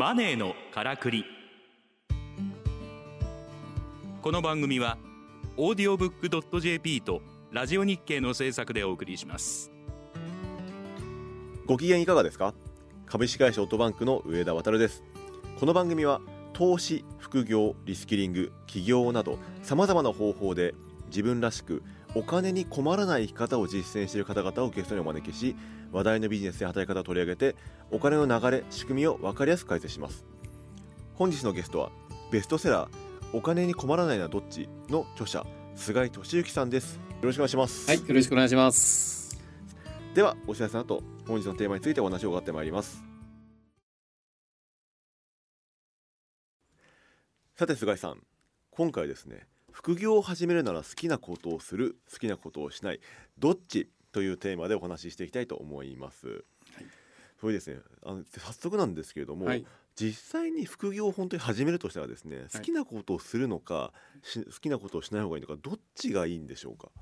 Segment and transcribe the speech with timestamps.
[0.00, 1.26] マネーのからくり。
[4.22, 4.96] この番組は
[5.58, 7.20] オーディオブックドット JP と
[7.52, 9.70] ラジオ日経の制作でお送りします。
[11.66, 12.54] ご機嫌いかがですか？
[13.04, 15.04] 株式会社オートバンクの上田渉です。
[15.58, 16.22] この番組は
[16.54, 20.74] 投資副業リスキリング起業などさまざまな方法で
[21.08, 21.82] 自分らしく
[22.14, 25.54] お金に困らない生き方を実践している方々をゲストにお招きし
[25.92, 27.54] 話題のビジネスや働き方を取り上げて
[27.90, 30.24] お金の流れ仕組みを分かりやすく解説します。
[31.14, 31.90] 本日のゲストは
[32.32, 35.46] ベストセラーお金に困らないのはどっちの著者
[35.76, 36.96] 菅井俊之さんです。
[36.96, 37.88] よろしくお願いします。
[37.88, 39.38] はい、よろしくお願いします。
[40.14, 43.04] ではお知らせの後本日のテーマについてお話を伺ってまいります。
[47.56, 48.22] さて菅井さん。
[48.70, 49.46] 今回ですね
[49.82, 53.00] 副業を始めるなら好きなことをする好きなことをしない
[53.38, 56.44] どっちというテーマでお話ししていきたいと思います、
[57.40, 57.78] それですね。
[58.04, 59.64] あの早速なんですけれども、はい、
[59.96, 66.90] 実際に副業を本当に始めるとしたらですね好きなことをするのか、し好きなことをしない方がいいのかどっちがいいんでしょうか？
[66.94, 67.00] あ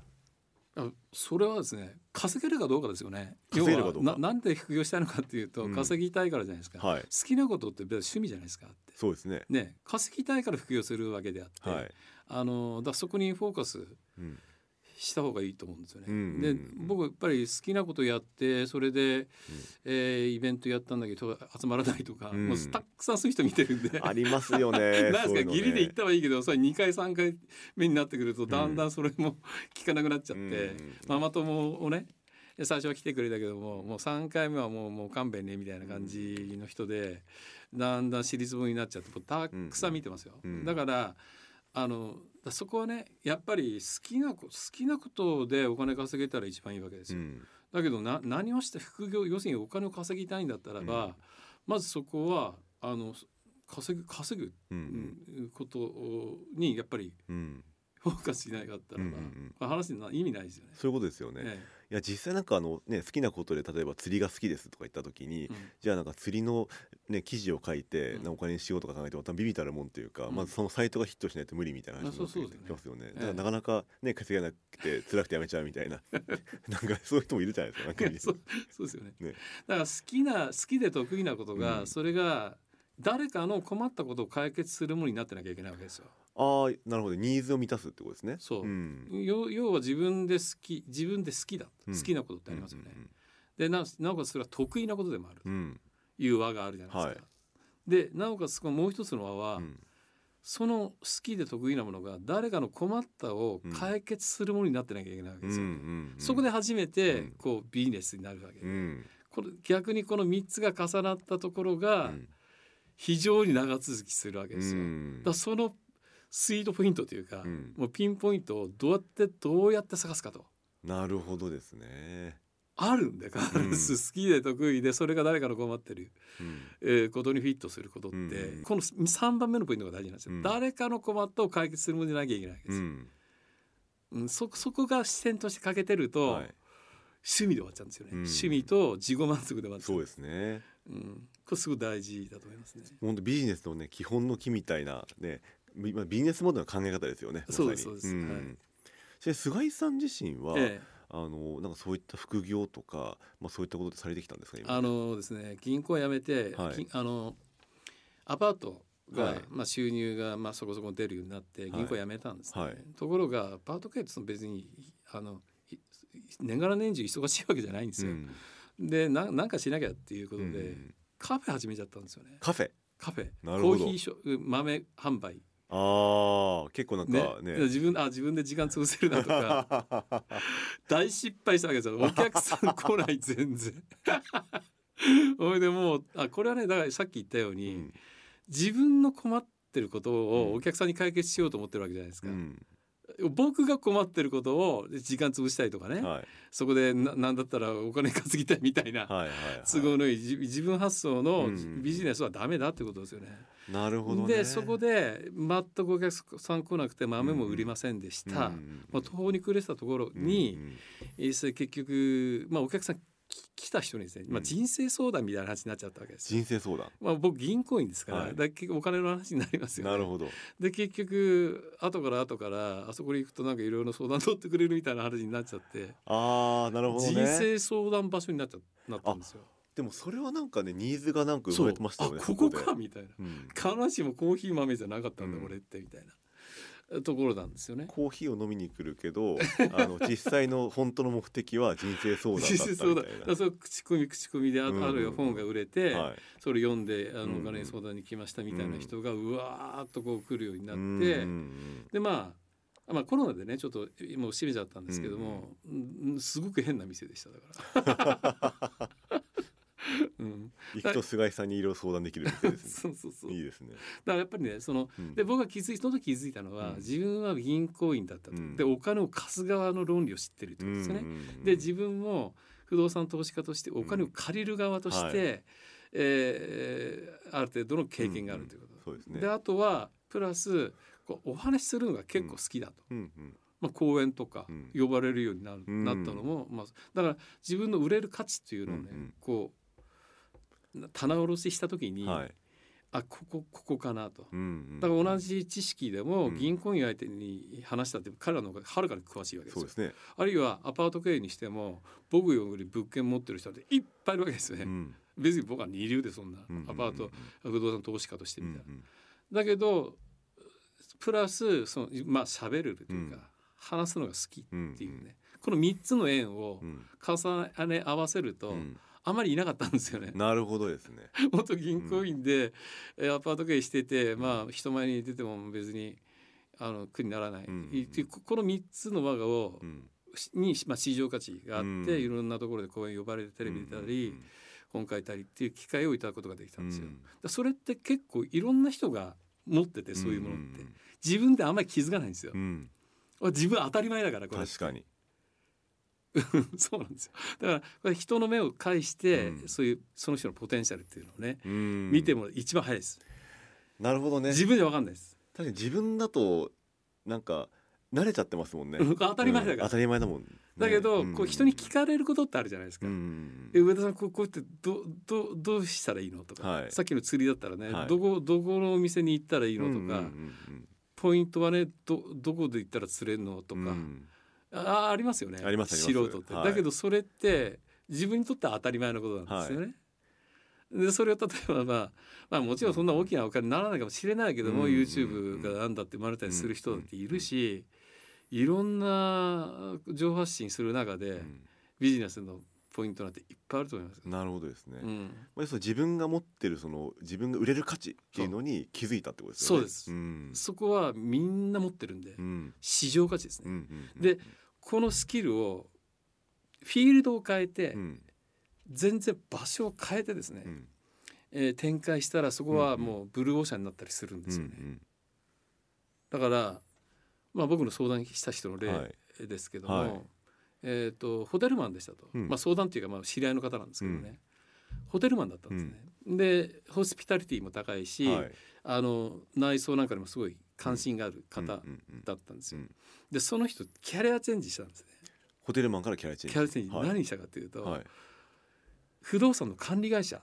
[1.13, 3.37] それはですね、稼げるかどうかですよね。
[3.51, 4.11] 稼げるかどうか。
[4.13, 5.75] ななんで副業したいのかっていうと、うん。
[5.75, 6.85] 稼ぎたいからじゃないですか。
[6.85, 7.01] はい。
[7.01, 8.75] 好きなことって別に趣味じゃないですかって。
[8.95, 9.43] そうですね。
[9.49, 11.91] ね、稼ぎたいから副業するわけであって、はい、
[12.27, 14.39] あのだそこにフォーカスうん
[14.99, 16.07] した方がいいと思うんですよね。
[16.09, 16.41] うんうんうん。
[16.41, 19.27] で僕やっぱり好きなことやってそれで、
[19.85, 22.49] えーイベントやったんだけど集まらないとか、うん。
[22.49, 24.01] もうたくさんそういう人見てるんで。
[24.01, 27.37] ありますよね なんですか義理で行ったはいいけどそれ2回3回
[27.77, 29.37] 目になってくるとだんだんそれも
[29.77, 30.93] 効かなくなっちゃって、うん。
[31.07, 32.05] ママ友をね
[32.61, 37.23] 最初は来てくれたけどももう3回目はもうもう勘弁ねみたいな感じの人で、
[37.73, 40.33] だんだん尻つぼになっちゃってたくさん見てますよ。
[40.43, 40.65] うん。
[40.65, 41.15] だから
[41.73, 47.19] あのだそこはねやっぱり好きなこ好きなことでお金稼げたら一番いいわけですよ。
[47.19, 47.41] うん。
[47.71, 51.15] だけどな何をして副業要するにお金を稼ぎたいんだったらば、
[51.67, 53.13] まずそこはあの
[53.67, 55.17] 稼ぐ稼ぐうん。
[55.37, 57.13] うんことにやっぱり
[58.05, 60.69] うんうんフォーカスしなかったらば、うんうん話にな意味ないですよね。
[60.73, 61.59] そういうことですよね、え
[61.91, 65.55] いや実際なんかあのね好きなことで例えば釣りが好きですとか言った時に、えうん。
[65.81, 66.67] じゃあなんか釣りの
[67.09, 68.23] ね記事を書いて、うん。
[68.23, 70.35] なお金にしようとか考えても多分ビビたるもんっていうか、うん。
[70.35, 73.07] まずそのサイトがヒットしないと無理みたいな話になってきますよね。
[73.07, 73.15] ええ。
[73.15, 75.99] だからなかなかね稼げなくて辛くてやめちゃうみたいな。
[76.69, 77.93] なんかそういう人もいるじゃないですか。
[77.95, 78.39] かそう
[78.69, 79.13] そうですよね。
[79.19, 79.33] ね。
[79.67, 81.87] だから好きな好きで得意なことが、うん。
[81.87, 82.57] それが
[82.99, 86.05] 誰かの困ったことを解決するものになってなきゃいけないわけですよ。
[86.41, 87.15] ああなるほど。
[87.15, 88.37] ニーズを満たすってことですね。
[88.39, 88.63] そう。
[88.63, 89.07] うん。
[89.11, 91.95] 要要は自分で好き自分で好きだ、うん。
[91.95, 92.91] 好きなことってありますよね。
[93.57, 95.41] でななおかつそれは得意なことでもある。
[95.41, 95.49] と
[96.17, 97.09] いう輪があるじゃないですか。
[97.09, 97.17] はい。
[97.87, 99.79] でなおかつこのもう一つの輪は、うん。
[100.41, 105.65] その好きで得意なものが誰かの困ったを解決するものになってなきゃいけないわけうんですよ。
[105.65, 106.15] うん。
[106.17, 107.31] そこで初めてうん。
[107.37, 109.05] こうビジネスになるわけで、うん。
[109.29, 112.29] これ逆にこの3つが重なったところがうん
[113.01, 114.81] 非常に長続きするわけうですよ。
[115.23, 115.73] だその
[116.29, 117.73] スイートポイントというか、うん。
[117.75, 120.45] もうピンポイントをどうやってどうやって探すかと。
[120.83, 122.37] なるほどですね。
[122.75, 123.71] あるんだから、うん。
[123.75, 126.59] 好きで得意でそれが誰かの困ってる、うん。
[126.81, 128.63] えーことにフィットすることって、うん。
[128.63, 130.41] この3番目のポイントが大事なんですよ、うん。
[130.41, 133.09] 誰かの困ったを解決するものじゃなきゃいけないわけですよ、うん。
[134.11, 136.55] うんそそこが視点として欠けてると、はい。
[137.21, 138.19] 趣味で終わっちゃうんですよね、うん。
[138.19, 139.87] 趣味と自己満足で終わっちゃう。
[139.87, 140.61] そうですね。
[140.89, 142.83] うん、これすごい大事だと思いますね。
[142.99, 145.41] 本当ビジネスのね基本の木みたいなね
[145.79, 147.45] ビビジネスモデルの考え方ですよね。
[147.49, 148.13] そうですそうです。
[148.13, 148.29] ん。
[148.29, 149.33] はい。
[149.33, 154.75] 菅井さん自身は、ええ、あのなんかそういった副業とか、まあそういったことってされてきたんですか今？
[154.75, 156.85] あのですね銀行辞めて、はい。
[156.85, 157.35] きあの
[158.25, 158.81] アパート
[159.11, 159.41] が、はい。
[159.49, 162.61] まあ収入がまあそこそこ出るようになって銀行辞めたんですね。
[162.61, 162.77] はい。
[162.97, 164.69] ところがアパート系って別に
[165.11, 165.41] あの
[165.71, 165.77] い
[166.39, 168.11] 年がら年中忙しいわけじゃないんですよ。
[168.11, 168.29] うん。
[168.79, 170.93] でななんかしなきゃっていうことで、うん。
[171.17, 172.37] カフェ始めちゃったんですよね。
[172.39, 172.71] カフェ？
[172.97, 173.29] カフェ。
[173.43, 177.53] コーヒーショ豆販売ああ結構なんかね。
[177.53, 177.59] ね。
[177.65, 180.23] 自分あ自分で時間潰せるなとか。
[180.89, 183.83] 大失敗したわけですよお客さん来ない全然。
[185.37, 187.93] ほいでもうあこれはねだからさっき言ったように、うん。
[188.47, 190.17] 自分の困ってることうん。
[190.17, 192.65] をお客さんに解決しようと思ってるわけじゃないですか、うん
[193.29, 199.31] 僕が困ってることを時間潰したいとかね、はいそこでななんだったらお金稼ぎたいみたいな、はいはいはい
[199.71, 203.27] 都合のいい自自分発想のうんビジネスはダメだってことですよね。
[203.71, 204.35] なるほどね。
[204.35, 208.47] でそこで全くお客さん来なくて豆も売りませんでした。
[208.47, 210.77] うんまあ、途方に暮れてたところに、うん
[211.19, 212.99] えーそれ結局、まあ、お客さんき
[213.59, 216.39] 来た人にですね、まあ、うん人生相談みたいな話になっちゃったわけですよ。
[216.39, 216.87] 人生相談。
[217.01, 219.91] まあ、僕銀行員ですから,、はいだ結局お金の話になりますよ、ね。
[219.91, 220.27] なるほど。
[220.59, 227.11] で結局後から後からあそこに行くとなんかいろいろ相談乗ってくれるみたいな話になっちゃって、ああなるほどね。
[227.11, 229.41] 人生相談場所になっちゃなったんですよ。
[229.75, 236.11] でもそれはなんかねニーズがなんか生まれてましたよねあここでかみたいなうん必ずしもコーヒー豆じゃなかったんだ、うん俺ってみたいな
[237.03, 237.85] ところなんですよね。
[237.87, 239.37] コーヒーを飲みに来るけど
[239.73, 243.51] あの実際の本当の目的は人生相談だったみたいな。
[243.51, 246.15] 口コミ口コミであ,、る本が売れて、はい。
[246.39, 251.27] それ読んであのお金に相談に来ましたみたいな人がうわーっとこう来るようになって、
[251.91, 252.33] でま
[252.87, 253.79] あまあコロナでねちょっと
[254.17, 257.23] もう閉めちゃったんですけども、うんすごく変な店でし
[257.73, 258.88] ただから。
[260.19, 262.69] うん、行くと菅井さんにいろいろ相談できる店ですね。
[262.71, 263.31] そうそうそう。
[263.31, 263.71] いいですね。
[263.71, 265.15] だからやっぱりねそのうん。
[265.15, 266.75] で僕が気づいその時気づいたのは、うん。
[266.77, 268.55] 自分は銀行員だったと、うん。
[268.55, 271.01] でお金を貸す側の論理を知ってるってことですよね。
[271.01, 272.35] うんうんうんで自分も
[272.65, 275.41] 不動産投資家としてお金を借りる側として、は
[275.93, 279.19] えーある程度の経験があるということ、そうですね。
[279.19, 280.73] であとはプラス
[281.05, 283.37] こうお話しするのが結構好きだと、うんうん。
[283.61, 284.71] まあ、講演とかうん。
[284.73, 287.17] 呼ばれるようにななったのも、まあ、だから
[287.47, 289.13] 自分の売れる価値っていうのをね、うんうん。
[289.19, 289.58] こう
[290.93, 292.31] 棚卸しした時に、はい。
[292.91, 294.27] あここここかなと。
[294.31, 294.41] うんう
[294.77, 296.37] んだから同じ知識でもうん。
[296.37, 299.65] 銀行員相手に話したって彼らの方がはるかに詳しいわけですよ。
[299.65, 299.69] で。
[299.69, 299.93] すね。
[300.17, 304.63] あるいはアパート経営にしても僕より物件持ってる人っていっぱいいるわけですよね。
[304.63, 304.95] うん。
[305.17, 307.11] 別に僕は二流でそんなうんうんうんアパート
[307.43, 308.73] 不動産投資家としてうんみたいな。
[309.31, 309.95] だけど
[310.99, 313.21] プラスそのまあ喋るというか、うん。
[313.57, 316.85] 話すのが好きうんっていうね、この三つの縁をうん。
[317.05, 320.11] 重ね合わせると、うんあまりいなかったんですよね。
[320.13, 321.09] なるほどですね。
[321.31, 322.53] 元銀行員で、
[322.97, 325.97] えーアパート経営してて、まあ人前に出ても別に
[326.59, 329.89] あの苦にならない、うんいっていうここの3つの輪をうん。
[330.15, 331.85] しに、まあ、市場価値があって、うん。
[332.01, 334.13] いろんなところで講演呼ばれてテレビ出たり、
[334.69, 336.87] 本書いたりっていう機会をいただくことができたんですよ。
[336.87, 336.99] うん。
[337.21, 339.15] だそれって結構いろんな人が
[339.45, 340.65] 持っててそういうものって、
[341.03, 342.31] 自分であんまり気づかないんですよ。
[342.33, 342.37] う。
[342.37, 342.69] ん。
[343.21, 344.45] 自分当たり前だからこれ。
[344.45, 344.83] 確かに
[346.57, 347.11] そうなんですよ。
[347.39, 349.47] だからこれ人の目を介して、うん。
[349.47, 351.91] そういうその人のポテンシャルっていうのをね、うん。
[351.91, 352.99] 見ても一番早いです。
[353.79, 354.29] なるほどね。
[354.29, 355.17] 自分でわかんないです。
[355.33, 356.51] 確かに自分だと
[357.05, 357.47] なんか
[357.93, 358.79] 慣れちゃってますもんね。
[358.79, 359.63] うん当たり前だから。
[359.63, 360.21] うん当たり前だもん。
[360.21, 360.27] ね
[360.57, 361.13] だけど、うん。
[361.13, 362.87] こう人に聞かれることってあるじゃないですか。
[362.87, 363.51] うん。
[363.53, 366.71] え上田さんこうこうやってどどどうしたらいいのとか、はい。
[366.71, 367.87] さっきの釣りだったらね、はい。
[367.87, 370.09] どこどこのお店に行ったらいいのとか、
[370.95, 374.05] ポイントはねどどこで行ったら釣れるのとか、うんうん
[374.51, 375.39] あありますよね。
[375.43, 376.43] あります素人って、はい。
[376.45, 379.75] だけどそれって自分にとっては当たり前のことなんですよね。
[380.71, 381.91] でそれを例えば、まあ、
[382.29, 387.65] まあもちろんそんな大きなお金にならないかもしれないけども、うん YouTube がなんだって生まれたりする人だっているし、
[388.31, 391.41] いろんな情報発信する中で、うん。
[391.79, 392.41] ビジネスの
[392.79, 394.01] ポイントなんていっぱいあると思います。
[394.05, 399.59] なるほどですね、まうん、あ要するに自分が持ってるその自分が売れる価値っていうのに気づいたってことですよね。
[399.59, 399.91] そうです。
[399.91, 400.31] ん。
[400.33, 402.53] そこはみんな持ってるんで、うん。
[402.61, 403.51] 市場価値ですね。
[403.51, 404.17] うんうんうんで
[404.61, 405.67] このスキルを
[406.63, 408.01] フィールドを変えて、うん。
[408.71, 410.67] 全然場所を変えてですね、うん。
[411.31, 414.55] えー展開したらそこはもうブルーオーシャンになったりするんですよね。
[414.57, 414.81] うん
[416.11, 416.59] だから、
[417.35, 419.27] まあ、僕の相談した人の例うんはい。
[419.27, 420.01] ですけども、はい
[420.63, 422.27] えー、とホテルマンでしたと、うん。
[422.27, 424.19] まあ、相談っていうかまあ知り合いの方なんですけどね、
[424.87, 426.17] ホテルマンだったんですね。
[426.17, 428.31] でホスピタリティも高いし、はい。
[428.63, 432.61] あの内装なんかにもすごい関心がある方うんうんうんだったんですよ。
[432.61, 432.71] うん。
[433.11, 434.87] でその人キャリアチェンジしたんですね。
[435.43, 436.33] ホテルマンからキャリアチェンジ。
[436.33, 436.87] キャリアチェンジ、はい。
[436.87, 437.83] 何したかというと、はい。
[439.01, 440.21] 不動産の管理会社。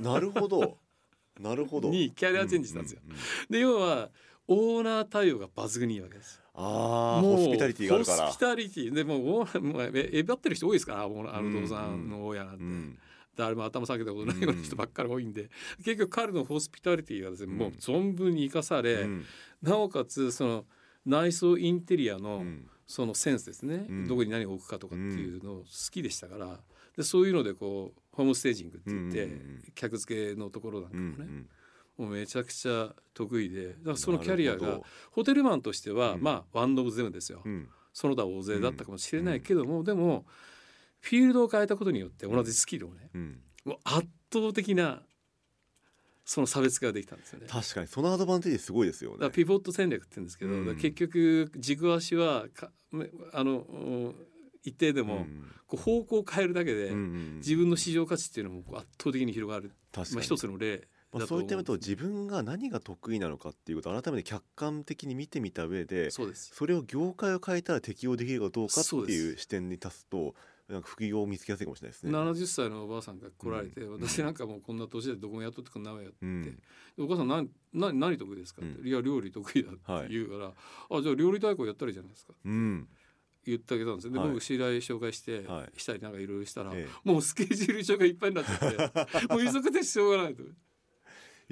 [0.00, 0.78] なるほど。
[1.40, 1.88] なるほど。
[1.90, 3.00] にキャリアチェンジしたんですよ。
[3.04, 3.18] うううん
[3.50, 4.10] で要は
[4.48, 6.41] オーナー対応が抜群にいいわけです。
[6.54, 8.26] ああもうホスピタリティがあるから。
[8.26, 8.94] ホスピタリティ。
[8.94, 12.98] でもうもうええばってる人多いですからあの不動産の親なんて、うん
[13.34, 19.24] 誰も頭下げたことないような人ばっかり多いんで、結局彼のホスピタリティがですね、もう存分に生かされ、うん
[19.62, 20.64] なおかつその
[21.06, 22.44] 内装インテリアの
[22.86, 26.60] そのセンスですね、どこに何を置くかとかっていうのを好きでしたから
[26.94, 29.30] でそういうのでこうホームステージングって言って、
[29.74, 31.44] 客付けのところなんかもね、
[31.98, 33.68] もうめちゃくちゃ得意で。
[33.68, 34.80] だからうんそのキャリアが
[35.10, 36.22] ホテルマンとしては、うん。
[36.22, 37.68] まあワンド・オブ・ゼムですよ、どうん。
[37.92, 40.24] その他大勢だったかもしれないけども、でも
[41.00, 43.40] フィールドを変えたことによって同じスキルをねうん。
[43.64, 45.02] もう圧倒的な
[46.24, 47.46] その差別化ができたんですよね。
[47.48, 49.30] 確かにそのアドバンテージすごいですよね。
[49.30, 52.70] ピボット戦略って言うんですけど、結局軸足はか
[53.32, 53.74] あのう
[54.08, 54.14] ん
[54.64, 55.44] 一定でも、うん。
[55.66, 66.52] こう方向を変えるだけで、うんうん自分の市場価値っていうのも圧倒的に広がる、まあ、一つの例まあ、そういった意味と自分が何が得意なのかっていうことを改めて客観的に見てみた上でそうです。
[66.54, 70.34] それを業界を変えたら適用できるかどうかっていう視点に立つと
[70.68, 72.12] なんか副業を見つけやすいかもしれないですね。
[72.12, 74.00] 70歳のおばあさんが来られて、うん。
[74.00, 76.42] 私なんかもうこんな年でどこも雇ってくんないわよって、うん。
[76.44, 76.52] で
[76.98, 78.86] お母さん何何何得意ですか?」って、うん。
[78.86, 80.46] いや料理得意だ」って言うから
[80.90, 82.88] 「あじゃあ料理代行やったらいいじゃないですか」うん。
[83.44, 84.12] 言ってあげたんですよ。
[84.12, 84.28] で、はい。
[84.28, 85.80] 僕知り合い紹介して、はい。
[85.80, 86.88] したりなんかいろいろしたら、え。
[87.04, 90.44] もうスケジュール帳がいっぱいになっちゃって もう急ぐでしょうがないと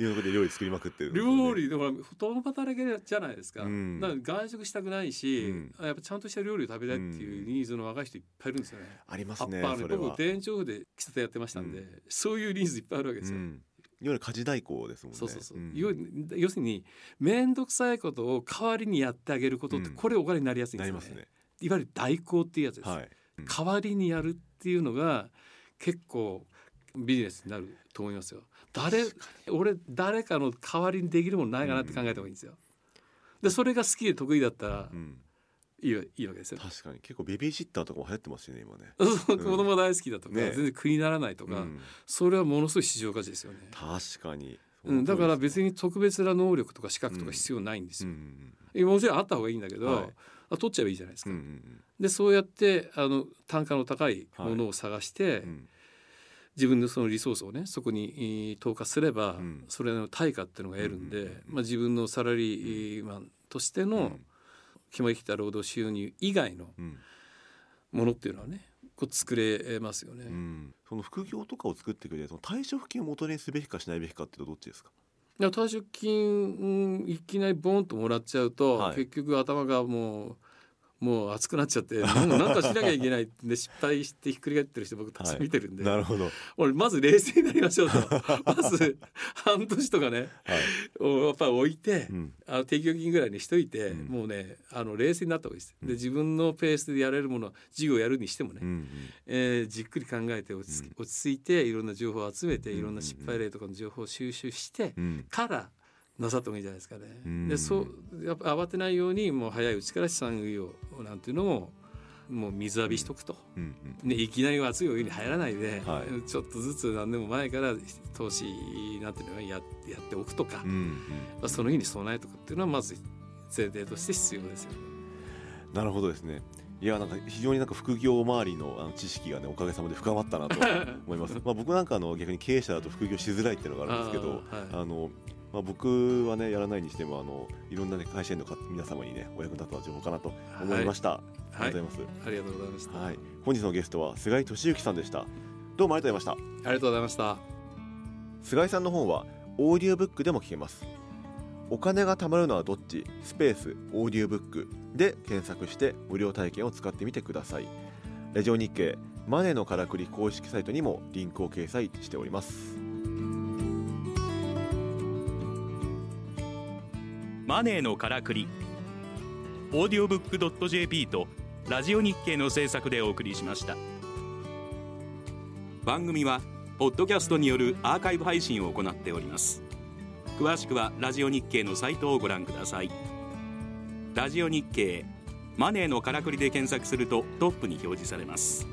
[0.02, 1.18] いうことで料理作りまくってるね。
[1.18, 4.00] 料理でも共働きじゃないですか、うん。
[4.00, 5.74] だから外食したくないし、うん。
[5.80, 8.86] やっぱちゃんとした料理を食べたいっていうニーズの若い人いっぱいいるんですよね。
[9.06, 10.02] ありますねそれは。
[10.02, 13.38] 僕店長で喫茶店やってましたんで、うんそういうニーズいっぱいあるわけですよ。
[13.38, 13.62] うん。
[14.02, 15.18] いわゆる家事代行ですもんね。
[15.18, 15.72] そうそうそう、ん。
[15.74, 15.92] 要
[16.36, 16.84] 要するに
[17.18, 19.94] 面倒くさいことを代わりにやってあげることって、うん。
[19.94, 21.00] これお金になりやすいんですよね。
[21.00, 21.28] なりますね。
[21.60, 23.08] いわゆる代行っていうやつです、はい。
[23.38, 23.44] うん。
[23.44, 25.28] 代わりにやるっていうのが
[25.78, 26.46] 結構
[26.96, 28.42] ビジネスになると思いますよ
[28.72, 29.04] 誰
[29.50, 32.52] 俺誰かの代わりにできるものないかなって考えた方がいいんですよ。
[33.42, 35.18] でそれが好きで得意だったらうん。
[35.82, 36.60] いいわいいわけですよ。
[36.60, 36.98] 確かに。
[37.00, 38.92] 結構ベビーシッターとかも流行ってますしね今ね。
[39.26, 40.52] 子供大好きだとか、ね。
[40.54, 41.80] 全然苦にならないとか、うん。
[42.06, 44.58] それはものすごい市場価値ですよね、確かに。
[44.84, 48.54] うん、だから別にに特別な能力とか資格とか必要ないんですよ、うん
[48.86, 50.10] もちろんあった方がいいんだけど、はい。
[50.50, 51.62] あ取っちゃえばいいじゃないですか、うんうん
[51.98, 55.68] でそうやってあの単価の高いものを探して、うんうん
[56.56, 59.64] 自分のそのリソースをねそこにえー投下すれば、うん。
[59.68, 64.26] それの対価っていうのが得るんで、まあ、自分のサラリーマンとしてのうん。
[64.90, 66.98] 決まりきった労働収入以外のうん。
[67.92, 68.64] ものっていうのはね
[68.96, 70.24] こう作れますよね。
[70.24, 70.74] うん。
[70.88, 74.90] その副業とかを作ってくれるその退職金を元にすべきかしないべきかっていうとどっちですか？
[75.38, 78.96] いや退職金、うんいきなりボンともらっちゃうと、はい。
[78.96, 80.36] 結局頭がもう
[81.00, 86.24] もう熱くなっちゃってなんかしなきゃいけないんで失敗してひっくり返ってる人僕たくさん見てるんで、なるほど。
[86.24, 87.98] はい俺まず冷静になりましょうと。
[88.44, 88.98] まず
[89.34, 90.28] 半年とかね
[91.00, 92.32] おやっぱり置いて、うん。
[92.46, 94.06] あの定期預金ぐらいにしといて、うん。
[94.06, 95.74] もうねあの冷静になった方がいいです。
[95.80, 95.88] うん。
[95.88, 98.88] で自分のペースでやれるもの事業やるにしてもね、うんうん
[99.26, 105.26] えーじっくり考えて落ち落ち着いていろんな情報を集めてうんいろんな失敗例とかの情報を収集してうん。
[105.30, 105.70] から
[106.20, 107.22] なさった方がいいんじゃないですかね。
[107.24, 110.68] うんでそうやっぱ慌てないようにもう早いうちから資産運用
[111.02, 111.72] なんていうのも
[112.28, 113.36] もう水浴びしとくと。
[113.56, 117.74] うんうんね、いきなり熱いお湯に入らないで、はいちょっとずつ何でも前から
[118.14, 118.44] 投資
[119.02, 119.60] なんていうのはやや
[119.98, 120.94] っておくとか、うんうんま
[121.44, 122.94] あ、その日に備えとくっていうのはまず
[123.56, 124.78] 前提として必要ですよね。
[125.72, 126.42] なるほどですね
[126.80, 130.58] いやなんか非常になんか副業周りのあの知識がねおかげさまで深まったなと
[131.06, 131.34] 思います。
[131.44, 135.10] まあ僕なんかあの逆に経営者だと副業しづらいっていうのがあるんですけど、あーはいあの
[135.52, 141.14] まあ僕はねやらないにしてもあのいろんなね会社員の方皆様にねお役に立った情報かなと思いました。
[141.14, 141.20] あ
[141.60, 142.26] りがとうございます。
[142.26, 142.98] ありがとうございました。
[142.98, 145.26] はい、本日のゲストは菅井俊之さんでした。
[145.76, 146.68] どうもありがとうございました。
[146.68, 147.36] ありがとうございました。
[148.42, 149.26] 菅井さんの本は
[149.58, 150.86] オーディオブックでも聞けます
[151.68, 153.04] お金が貯まるのはどっち？
[153.22, 157.68] スペースオーディオブックで検索して無料体験を使ってみてください
[158.32, 162.76] ラジオ日経マネーのからくり公式サイトにもリンクを掲載しております
[167.50, 168.46] マネーのからくり。
[169.72, 171.26] オーディオブックドット .jp と
[171.68, 173.76] ラジオ日経の制作でお送りしました。
[175.82, 176.42] 番組は
[176.78, 179.64] ポッドキャストによるアーカイブ配信を行っております。
[180.38, 182.90] 詳しくはラジオ日経のサイトをご覧ください。
[184.14, 185.04] ラジオ日経
[185.56, 188.64] マネーのからくりで検索するとトップに表示されます。